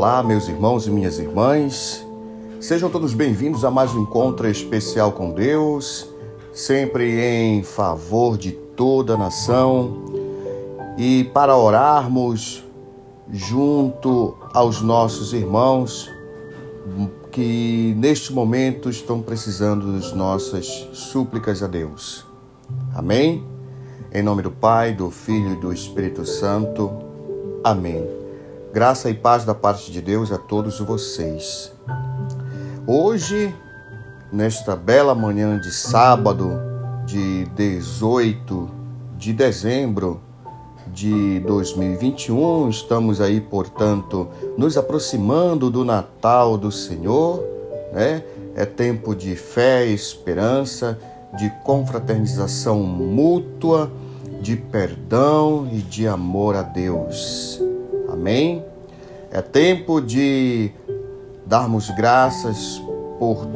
[0.00, 2.02] Olá, meus irmãos e minhas irmãs.
[2.58, 6.08] Sejam todos bem-vindos a mais um encontro especial com Deus,
[6.54, 10.02] sempre em favor de toda a nação
[10.96, 12.64] e para orarmos
[13.30, 16.10] junto aos nossos irmãos
[17.30, 22.24] que neste momento estão precisando das nossas súplicas a Deus.
[22.94, 23.44] Amém?
[24.10, 26.90] Em nome do Pai, do Filho e do Espírito Santo.
[27.62, 28.19] Amém.
[28.72, 31.72] Graça e paz da parte de Deus a todos vocês.
[32.86, 33.52] Hoje,
[34.32, 36.52] nesta bela manhã de sábado,
[37.04, 38.70] de 18
[39.18, 40.20] de dezembro
[40.86, 47.42] de 2021, estamos aí, portanto, nos aproximando do Natal do Senhor,
[47.92, 48.22] né?
[48.54, 50.96] É tempo de fé, esperança,
[51.36, 53.90] de confraternização mútua,
[54.40, 57.69] de perdão e de amor a Deus.
[58.20, 58.62] Amém?
[59.30, 60.70] É tempo de
[61.46, 62.78] darmos graças
[63.18, 63.46] por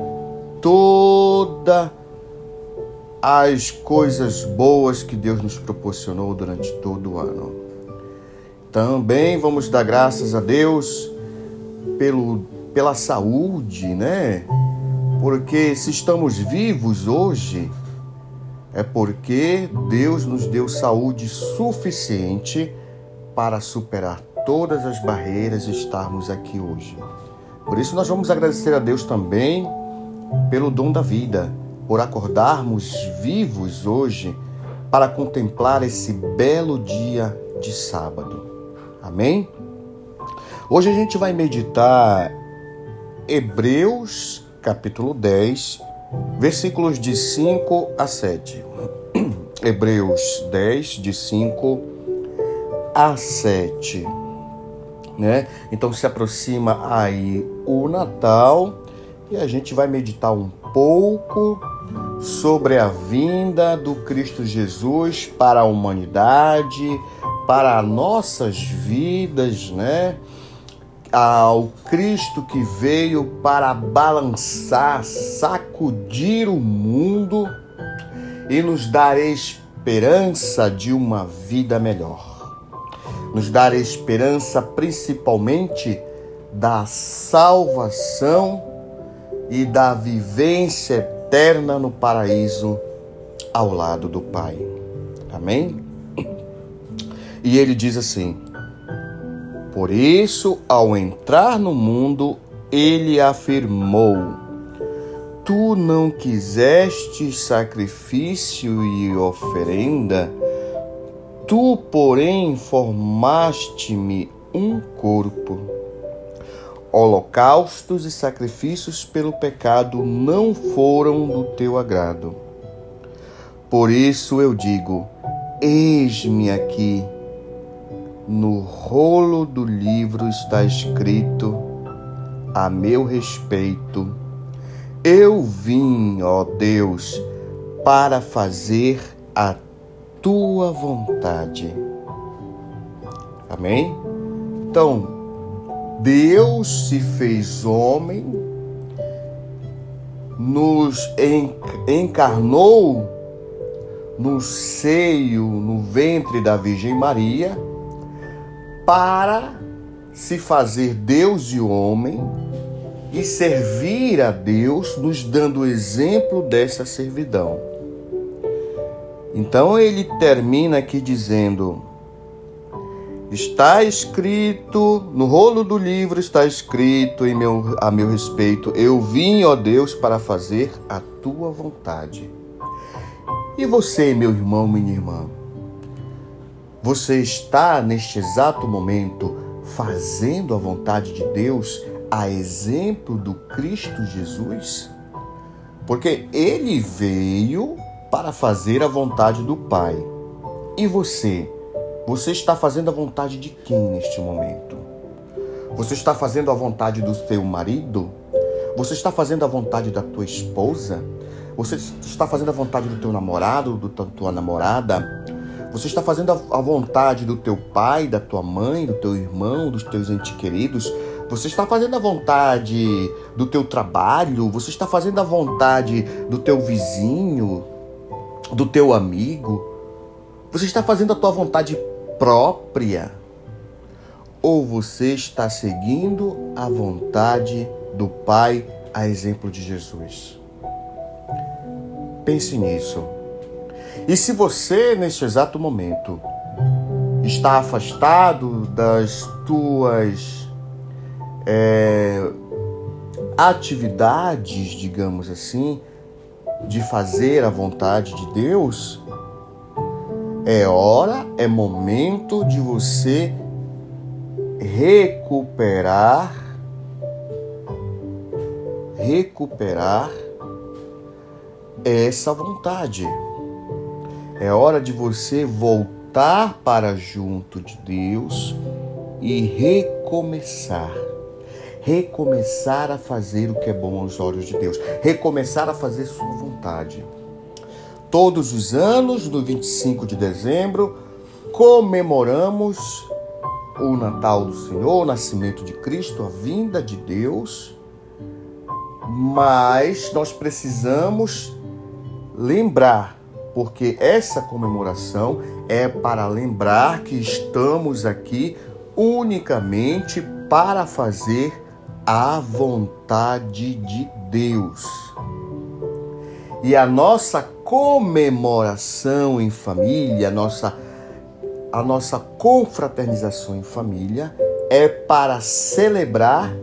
[0.63, 1.93] toda
[3.21, 7.55] as coisas boas que Deus nos proporcionou durante todo o ano.
[8.73, 11.11] Também vamos dar graças a Deus
[11.99, 14.47] pelo, pela saúde, né?
[15.21, 17.71] Porque se estamos vivos hoje,
[18.73, 22.73] é porque Deus nos deu saúde suficiente
[23.35, 26.97] para superar todas as barreiras estarmos aqui hoje.
[27.65, 29.67] Por isso, nós vamos agradecer a Deus também
[30.51, 31.51] pelo dom da vida,
[31.89, 34.37] por acordarmos vivos hoje
[34.91, 38.47] para contemplar esse belo dia de sábado.
[39.03, 39.49] Amém?
[40.69, 42.33] Hoje a gente vai meditar
[43.27, 45.81] Hebreus, capítulo 10,
[46.39, 48.65] versículos de 5 a 7.
[49.63, 51.81] Hebreus 10, de 5
[52.95, 54.24] a 7
[55.19, 55.47] né?
[55.71, 58.83] Então se aproxima aí o Natal
[59.31, 61.61] e a gente vai meditar um pouco
[62.21, 67.01] sobre a vinda do Cristo Jesus para a humanidade,
[67.47, 70.17] para nossas vidas, né?
[71.13, 77.49] Ao Cristo que veio para balançar, sacudir o mundo
[78.51, 82.34] e nos dar esperança de uma vida melhor
[83.35, 86.01] nos dar esperança principalmente
[86.53, 88.63] da salvação
[89.51, 92.79] e da vivência eterna no paraíso
[93.53, 94.57] ao lado do Pai.
[95.33, 95.83] Amém?
[97.43, 98.37] E ele diz assim:
[99.73, 102.37] Por isso, ao entrar no mundo,
[102.71, 104.17] ele afirmou:
[105.45, 110.33] Tu não quiseste sacrifício e oferenda,
[111.47, 115.61] Tu, porém, formaste-me um corpo.
[116.91, 122.35] Holocaustos e sacrifícios pelo pecado não foram do teu agrado.
[123.69, 125.07] Por isso eu digo:
[125.61, 127.05] Eis-me aqui.
[128.27, 131.55] No rolo do livro está escrito
[132.55, 134.15] a meu respeito.
[135.03, 137.21] Eu vim, ó Deus,
[137.85, 138.99] para fazer
[139.35, 139.55] a
[140.25, 141.71] tua vontade.
[143.47, 143.95] Amém?
[144.71, 145.07] Então,
[146.01, 148.25] Deus se fez homem,
[150.39, 150.99] nos
[151.87, 153.07] encarnou
[154.19, 157.55] no seio, no ventre da Virgem Maria,
[158.87, 159.53] para
[160.15, 162.19] se fazer Deus e homem
[163.13, 167.74] e servir a Deus, nos dando exemplo dessa servidão.
[169.35, 171.83] Então ele termina aqui dizendo:
[173.33, 179.43] Está escrito, no rolo do livro está escrito em meu, a meu respeito: Eu vim,
[179.43, 182.31] ó Deus, para fazer a tua vontade.
[183.59, 185.27] E você, meu irmão, minha irmã,
[186.81, 194.91] você está neste exato momento fazendo a vontade de Deus a exemplo do Cristo Jesus?
[195.87, 197.77] Porque ele veio
[198.15, 199.97] para fazer a vontade do Pai.
[200.79, 201.51] E você?
[202.07, 204.77] Você está fazendo a vontade de quem neste momento?
[205.75, 208.09] Você está fazendo a vontade do seu marido?
[208.77, 211.03] Você está fazendo a vontade da tua esposa?
[211.57, 215.27] Você está fazendo a vontade do teu namorado, da tua namorada?
[215.73, 219.83] Você está fazendo a vontade do teu pai, da tua mãe, do teu irmão, dos
[219.83, 220.89] teus entes queridos?
[221.29, 224.49] Você está fazendo a vontade do teu trabalho?
[224.51, 227.74] Você está fazendo a vontade do teu vizinho,
[228.55, 229.63] do teu amigo?
[230.53, 231.77] Você está fazendo a tua vontade
[232.19, 233.13] própria?
[234.45, 238.63] ou você está seguindo a vontade do Pai,
[238.93, 240.39] a exemplo de Jesus?
[242.27, 243.03] Pense nisso.
[244.07, 246.21] E se você, neste exato momento,
[247.23, 250.47] está afastado das tuas
[251.47, 252.31] é,
[253.39, 255.81] atividades, digamos assim,
[256.69, 259.03] de fazer a vontade de Deus,
[260.45, 263.33] é hora, é momento de você
[264.61, 266.45] recuperar
[269.05, 270.11] recuperar
[271.85, 273.07] essa vontade.
[274.41, 278.57] É hora de você voltar para junto de Deus
[279.21, 281.14] e recomeçar.
[281.85, 284.81] Recomeçar a fazer o que é bom aos olhos de Deus.
[285.03, 287.05] Recomeçar a fazer sua vontade.
[288.11, 290.97] Todos os anos, no 25 de dezembro,
[291.53, 292.79] comemoramos
[293.79, 297.77] o Natal do Senhor, o nascimento de Cristo, a vinda de Deus.
[299.07, 301.55] Mas nós precisamos
[302.35, 303.21] lembrar,
[303.55, 308.57] porque essa comemoração é para lembrar que estamos aqui
[308.97, 311.64] unicamente para fazer
[312.07, 314.85] a vontade de Deus.
[316.63, 320.75] E a nossa comemoração em família, a nossa,
[321.73, 324.35] a nossa confraternização em família
[324.71, 326.55] é para celebrar,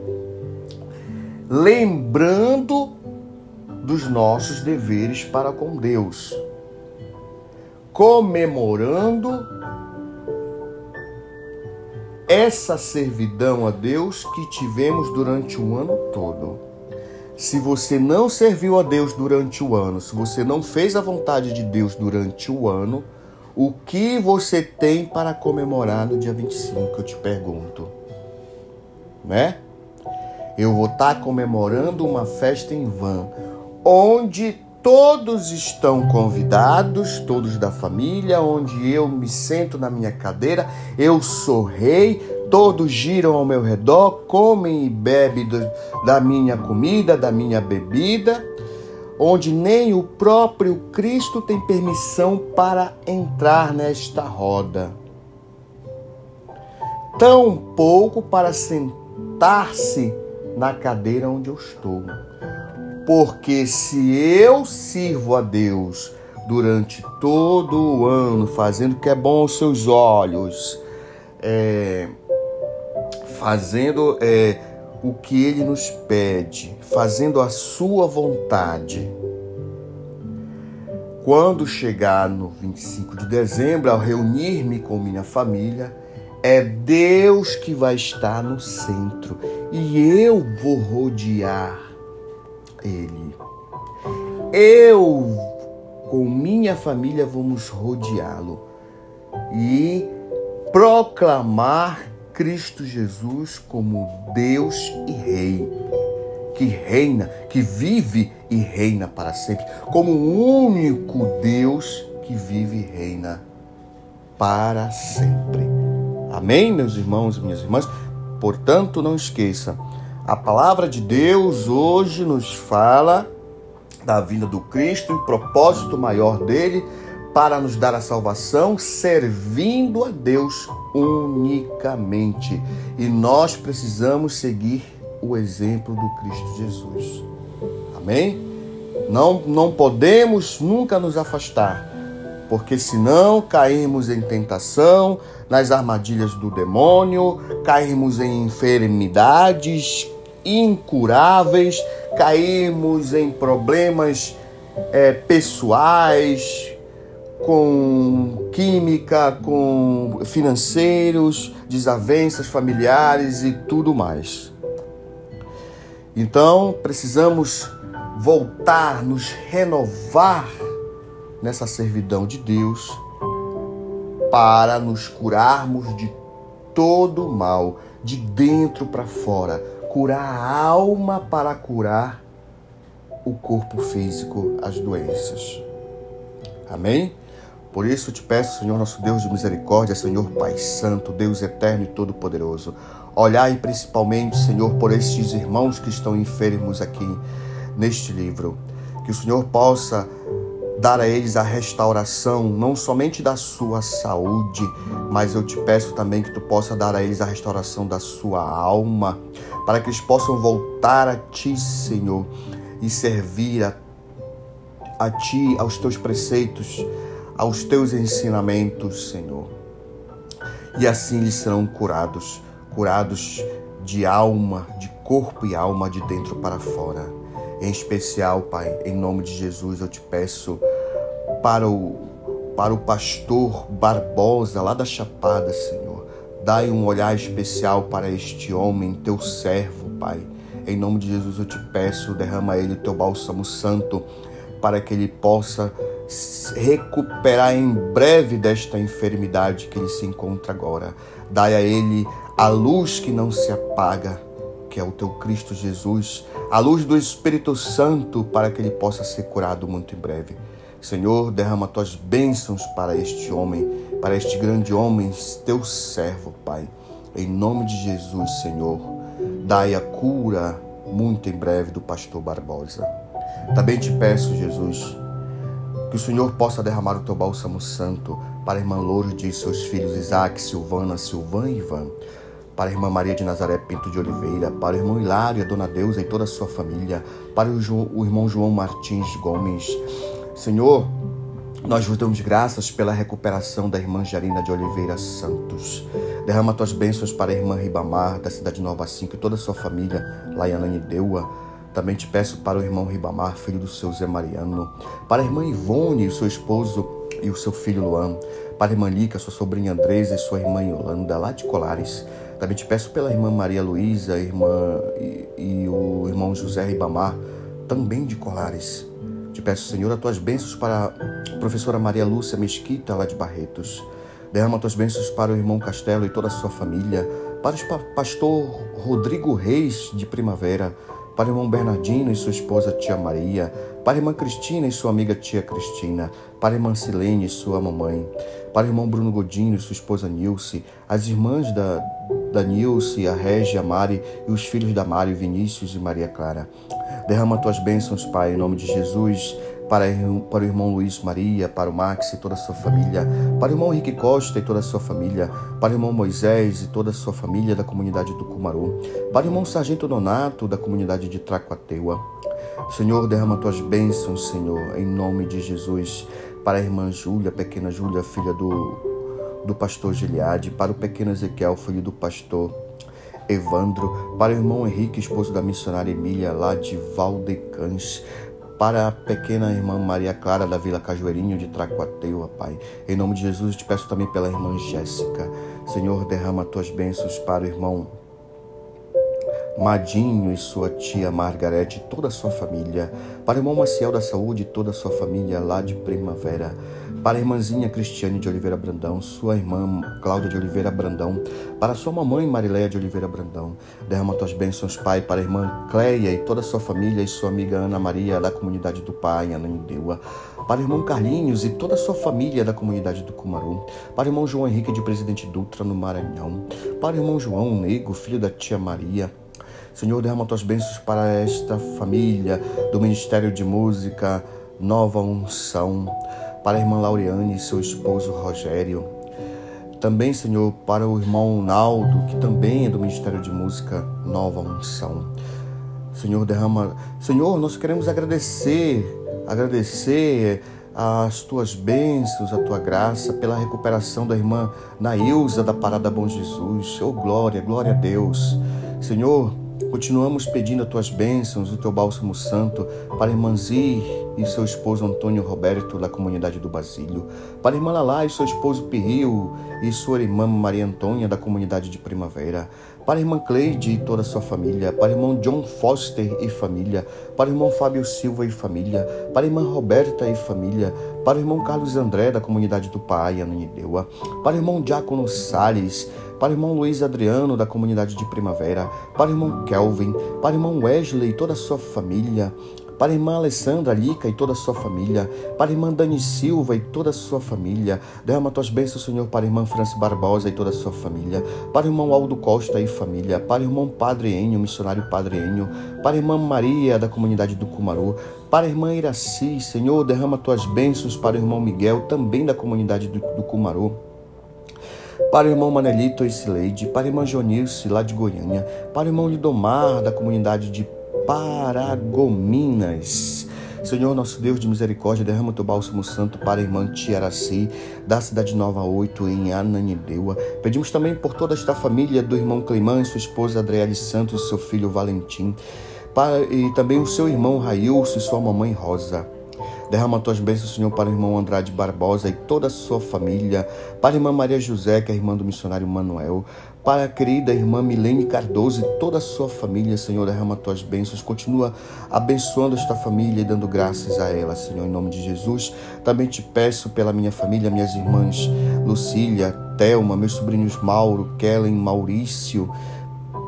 [1.50, 2.94] lembrando
[3.84, 6.36] dos nossos deveres para com Deus,
[7.92, 9.46] comemorando
[12.32, 16.60] essa servidão a Deus que tivemos durante o ano todo.
[17.36, 21.52] Se você não serviu a Deus durante o ano, se você não fez a vontade
[21.52, 23.04] de Deus durante o ano,
[23.54, 26.80] o que você tem para comemorar no dia 25?
[26.80, 27.90] Eu te pergunto.
[29.26, 29.58] Né?
[30.58, 33.34] Eu vou estar comemorando uma festa em vão
[33.84, 40.68] onde todos estão convidados, todos da família, onde eu me sento na minha cadeira,
[40.98, 42.16] eu sou rei,
[42.50, 45.48] todos giram ao meu redor, comem e bebem
[46.06, 48.44] da minha comida, da minha bebida,
[49.20, 54.92] onde nem o próprio Cristo tem permissão para entrar nesta roda.
[57.20, 60.12] Tão pouco para sentar-se
[60.58, 62.02] na cadeira onde eu estou.
[63.06, 66.12] Porque se eu sirvo a Deus
[66.48, 70.80] durante todo o ano, fazendo o que é bom aos seus olhos,
[71.42, 72.08] é,
[73.40, 74.60] fazendo é,
[75.04, 79.10] o que Ele nos pede, fazendo a Sua vontade.
[81.24, 85.96] Quando chegar no 25 de dezembro, ao reunir-me com minha família,
[86.44, 89.38] é Deus que vai estar no centro
[89.72, 91.91] e eu vou rodear
[92.84, 93.36] ele.
[94.54, 95.38] Eu,
[96.10, 98.68] com minha família, vamos rodeá-lo
[99.54, 100.06] e
[100.72, 104.76] proclamar Cristo Jesus como Deus
[105.08, 105.72] e Rei,
[106.56, 112.98] que reina, que vive e reina para sempre, como o único Deus que vive e
[112.98, 113.42] reina
[114.38, 115.62] para sempre.
[116.32, 117.88] Amém, meus irmãos e minhas irmãs?
[118.40, 119.78] Portanto, não esqueça
[120.32, 123.30] a palavra de Deus hoje nos fala
[124.06, 126.86] da vinda do Cristo e propósito maior dele
[127.34, 132.62] para nos dar a salvação, servindo a Deus unicamente.
[132.98, 134.82] E nós precisamos seguir
[135.22, 137.26] o exemplo do Cristo Jesus.
[137.98, 138.42] Amém?
[139.10, 141.90] Não, não podemos nunca nos afastar,
[142.48, 145.20] porque senão caímos em tentação,
[145.50, 150.10] nas armadilhas do demônio, caímos em enfermidades
[150.44, 151.78] incuráveis,
[152.18, 154.36] caímos em problemas
[154.92, 156.72] é, pessoais,
[157.46, 164.52] com química, com financeiros, desavenças familiares e tudo mais.
[166.16, 167.70] Então, precisamos
[168.20, 170.48] voltar, nos renovar
[171.42, 172.92] nessa servidão de Deus
[174.30, 176.12] para nos curarmos de
[176.74, 182.24] todo mal, de dentro para fora, curar a alma para curar
[183.26, 185.62] o corpo físico, as doenças.
[186.70, 187.14] Amém?
[187.74, 191.88] Por isso te peço, Senhor nosso Deus de misericórdia, Senhor Pai Santo, Deus eterno e
[191.88, 192.74] todo-poderoso,
[193.14, 197.20] olhai principalmente, Senhor, por estes irmãos que estão enfermos aqui
[197.76, 198.58] neste livro.
[199.04, 200.08] Que o Senhor possa
[200.80, 204.64] dar a eles a restauração, não somente da sua saúde,
[205.12, 208.42] mas eu te peço também que tu possa dar a eles a restauração da sua
[208.42, 209.20] alma,
[209.66, 212.26] para que eles possam voltar a ti, Senhor,
[212.82, 213.76] e servir a,
[215.00, 216.86] a ti, aos teus preceitos,
[217.38, 219.48] aos teus ensinamentos, Senhor.
[220.80, 222.42] E assim eles serão curados,
[222.74, 223.44] curados
[223.84, 227.06] de alma, de corpo e alma, de dentro para fora.
[227.62, 230.60] Em especial, Pai, em nome de Jesus, eu te peço
[231.44, 232.08] para o,
[232.56, 236.01] para o pastor Barbosa, lá da Chapada, Senhor.
[236.44, 240.20] Dai um olhar especial para este homem, teu servo, Pai.
[240.66, 244.04] Em nome de Jesus, eu te peço, derrama ele teu bálsamo santo,
[244.60, 245.72] para que ele possa
[246.56, 250.96] recuperar em breve desta enfermidade que ele se encontra agora.
[251.30, 254.20] Dai a ele a luz que não se apaga,
[254.68, 259.04] que é o teu Cristo Jesus, a luz do Espírito Santo para que ele possa
[259.04, 260.36] ser curado muito em breve.
[260.82, 263.70] Senhor, derrama tuas bênçãos para este homem,
[264.02, 265.12] para este grande homem,
[265.46, 266.68] teu servo, Pai.
[267.16, 268.80] Em nome de Jesus, Senhor,
[269.46, 272.88] dai a cura muito em breve do pastor Barbosa.
[273.54, 274.98] Também te peço, Jesus,
[275.90, 279.64] que o Senhor possa derramar o teu bálsamo santo para a irmã Lourdes e seus
[279.64, 281.88] filhos Isaac, Silvana, Silvan e Ivan
[282.56, 285.68] para a irmã Maria de Nazaré Pinto de Oliveira, para o irmão Hilário, a dona
[285.68, 287.04] Deusa e toda a sua família,
[287.34, 289.66] para o, o irmão João Martins Gomes.
[290.36, 290.86] Senhor,
[291.64, 295.86] nós vos damos graças pela recuperação da irmã Jarina de Oliveira Santos.
[296.26, 299.54] Derrama tuas bênçãos para a irmã Ribamar, da cidade Nova 5 e toda a sua
[299.54, 300.04] família,
[300.36, 301.30] Laiana Nideua.
[301.74, 304.74] Também te peço para o irmão Ribamar, filho do seu Zé Mariano,
[305.08, 308.18] para a irmã Ivone o seu esposo e o seu filho Luan,
[308.58, 312.06] para a irmã Lica, sua sobrinha Andresa e sua irmã Yolanda, lá de Colares,
[312.40, 317.16] também te peço pela irmã Maria Luísa, irmã e, e, o irmão José Ribamar,
[317.68, 318.91] também de Colares.
[319.42, 323.84] Te peço, Senhor, as tuas bênçãos para a professora Maria Lúcia Mesquita, lá de Barretos.
[324.32, 327.10] Derrama tuas bênçãos para o irmão Castelo e toda a sua família,
[327.42, 328.46] para o pastor
[328.76, 330.78] Rodrigo Reis, de Primavera,
[331.18, 333.52] para o irmão Bernardino e sua esposa Tia Maria,
[333.84, 337.60] para a irmã Cristina e sua amiga Tia Cristina, para a irmã Silene e sua
[337.60, 338.08] mamãe,
[338.54, 341.80] para o irmão Bruno Godinho e sua esposa Nilce, as irmãs da,
[342.32, 346.48] da Nilce, a Régia, a Mari e os filhos da Mari, Vinícius e Maria Clara.
[347.08, 349.36] Derrama tuas bênçãos, Pai, em nome de Jesus,
[349.70, 349.86] para,
[350.30, 353.08] para o irmão Luiz Maria, para o Max e toda a sua família,
[353.40, 355.30] para o irmão Henrique Costa e toda a sua família,
[355.60, 358.82] para o irmão Moisés e toda a sua família da comunidade do Cumaru,
[359.14, 362.00] para o irmão Sargento Donato da comunidade de Tracuateua.
[362.76, 366.08] Senhor, derrama tuas bênçãos, Senhor, em nome de Jesus,
[366.44, 368.92] para a irmã Júlia, pequena Júlia, filha do
[369.46, 372.52] do pastor Gileade, para o pequeno Ezequiel, filho do pastor
[373.30, 378.04] Evandro, para o irmão Henrique, esposo da missionária Emília, lá de Valdecães,
[378.58, 382.60] para a pequena irmã Maria Clara da Vila Cajueirinho de Tracuateua, Pai.
[382.88, 385.30] Em nome de Jesus, te peço também pela irmã Jéssica.
[385.66, 387.88] Senhor, derrama tuas bênçãos para o irmão
[389.58, 392.92] Madinho e sua tia Margarete e toda a sua família,
[393.26, 396.56] para o irmão Maciel da Saúde e toda a sua família lá de Primavera,
[397.04, 401.24] para a irmãzinha Cristiane de Oliveira Brandão, sua irmã Cláudia de Oliveira Brandão,
[401.60, 403.58] para sua mamãe Marileia de Oliveira Brandão.
[403.90, 407.30] Derrama tuas bênçãos, Pai, para a irmã Cleia e toda a sua família e sua
[407.30, 410.00] amiga Ana Maria da comunidade do Pai, Ananindeua.
[410.48, 413.66] Para o irmão Carlinhos e toda a sua família da comunidade do Cumaru.
[413.96, 416.46] Para o irmão João Henrique de Presidente Dutra, no Maranhão.
[416.80, 419.12] Para o irmão João Nego, filho da tia Maria.
[419.74, 422.38] Senhor, derrama tuas bênçãos para esta família
[422.72, 424.24] do Ministério de Música
[424.60, 425.88] Nova Unção
[426.44, 428.86] para a irmã Laureane e seu esposo Rogério.
[429.80, 435.08] Também, Senhor, para o irmão Naldo, que também é do Ministério de Música Nova Unção.
[435.94, 436.76] Senhor, derrama.
[437.00, 438.86] Senhor, nós queremos agradecer,
[439.28, 440.44] agradecer
[440.74, 446.82] as tuas bênçãos, a tua graça, pela recuperação da irmã Nailza da Parada Bom Jesus.
[446.82, 448.38] Oh, glória, glória a Deus.
[448.80, 449.34] Senhor,
[449.70, 452.66] continuamos pedindo as tuas bênçãos, o teu bálsamo santo
[452.98, 453.84] para a irmã Zir
[454.18, 457.08] e seu esposo Antônio Roberto, da comunidade do Basílio,
[457.42, 461.70] para a irmã Lalá e seu esposo Pirril e sua irmã Maria Antônia, da comunidade
[461.70, 462.50] de Primavera,
[462.86, 466.30] para a irmã Cleide e toda a sua família, para o irmão John Foster e
[466.30, 470.74] família, para o irmão Fábio Silva e família, para a irmã Roberta e família,
[471.06, 473.88] para o irmão Carlos André, da comunidade do Pai, Ananindeua,
[474.24, 475.90] para o irmão Diácono Salles,
[476.22, 480.36] para o irmão Luiz Adriano, da comunidade de Primavera, para o irmão Kelvin, para o
[480.36, 482.32] irmão Wesley e toda a sua família,
[482.78, 486.56] para a irmã Alessandra Lica e toda a sua família, para a irmã Dani Silva
[486.56, 487.82] e toda a sua família.
[488.06, 491.66] Derrama tuas bênçãos, Senhor, para a irmã Franci Barbosa e toda a sua família, para
[491.66, 495.50] o irmão Aldo Costa e família, para o irmão Padre Enio, missionário Padre Enio,
[495.82, 497.96] para a irmã Maria da comunidade do Cumaru,
[498.30, 502.88] Para a irmã Iraci, Senhor, derrama tuas bênçãos para o irmão Miguel, também da comunidade
[502.88, 503.91] do, do Cumarô.
[505.10, 508.42] Para o irmão Manelito e Sileide, para a irmã Jonilce, lá de Goiânia,
[508.74, 510.68] para o irmão Lidomar, da comunidade de
[511.08, 512.52] Paragominas.
[513.64, 517.50] Senhor, nosso Deus de misericórdia, derrama o teu bálsamo santo para a irmã Tiaraci,
[517.88, 520.16] da cidade Nova 8, em Ananindeua.
[520.44, 524.38] Pedimos também por toda esta família do irmão Climã e sua esposa Adriele Santos, seu
[524.38, 525.36] filho Valentim,
[525.94, 529.21] para, e também o seu irmão Railson e sua mamãe Rosa.
[529.72, 533.48] Derrama tuas bênçãos, Senhor, para o irmão Andrade Barbosa e toda a sua família,
[533.82, 536.26] para a irmã Maria José, que é irmã do missionário Manuel,
[536.62, 541.02] para a querida irmã Milene Cardoso e toda a sua família, Senhor, derrama tuas bênçãos.
[541.02, 541.54] Continua
[541.90, 545.54] abençoando esta família e dando graças a ela, Senhor, em nome de Jesus.
[545.86, 548.30] Também te peço pela minha família, minhas irmãs
[548.66, 552.52] Lucília, Thelma, meus sobrinhos Mauro, Kellen, Maurício,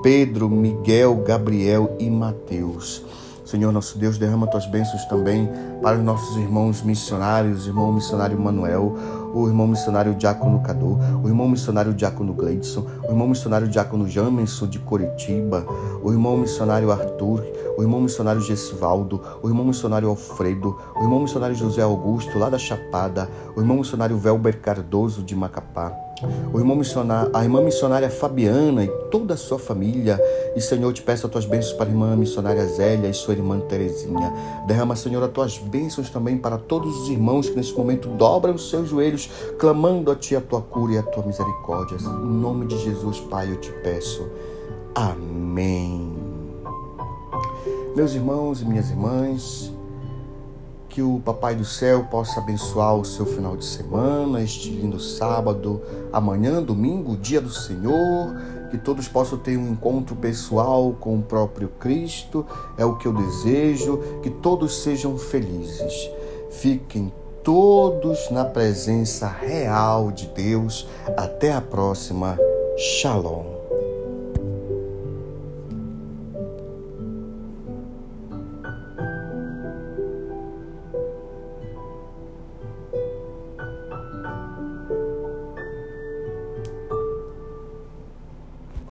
[0.03, 3.01] Pedro, Miguel, Gabriel e Mateus.
[3.53, 5.47] Senhor nosso Deus, derrama tuas bênçãos também
[5.79, 8.97] para os nossos irmãos missionários, irmão missionário Manuel,
[9.31, 14.65] o irmão missionário Diácono Cadu, o irmão missionário Diácono Gleidson, o irmão missionário Diácono Jamerson
[14.65, 15.67] de Coritiba,
[16.01, 17.45] o irmão missionário Arthur,
[17.77, 22.57] o irmão missionário Gessivaldo, o irmão missionário Alfredo, o irmão missionário José Augusto, lá da
[22.57, 25.95] Chapada, o irmão missionário Velber Cardoso de Macapá,
[26.53, 30.19] o irmão missionário, a irmã missionária Fabiana e toda a sua família.
[30.55, 33.59] E, Senhor, te peço as tuas bênçãos para a irmã missionária Zélia e sua irmã
[33.59, 34.31] Terezinha.
[34.67, 38.69] Derrama, Senhor, as tuas bênçãos também para todos os irmãos que nesse momento dobram os
[38.69, 41.97] seus joelhos, clamando a Ti a tua cura e a tua misericórdia.
[41.97, 44.27] Em nome de Jesus, Pai, eu te peço.
[44.93, 46.13] Amém.
[47.95, 49.72] Meus irmãos e minhas irmãs,
[50.93, 55.81] que o Papai do Céu possa abençoar o seu final de semana, este lindo sábado,
[56.11, 58.35] amanhã, domingo, dia do Senhor,
[58.69, 62.45] que todos possam ter um encontro pessoal com o próprio Cristo,
[62.77, 66.11] é o que eu desejo, que todos sejam felizes.
[66.51, 67.11] Fiquem
[67.43, 70.87] todos na presença real de Deus.
[71.17, 72.37] Até a próxima.
[72.77, 73.52] Shalom.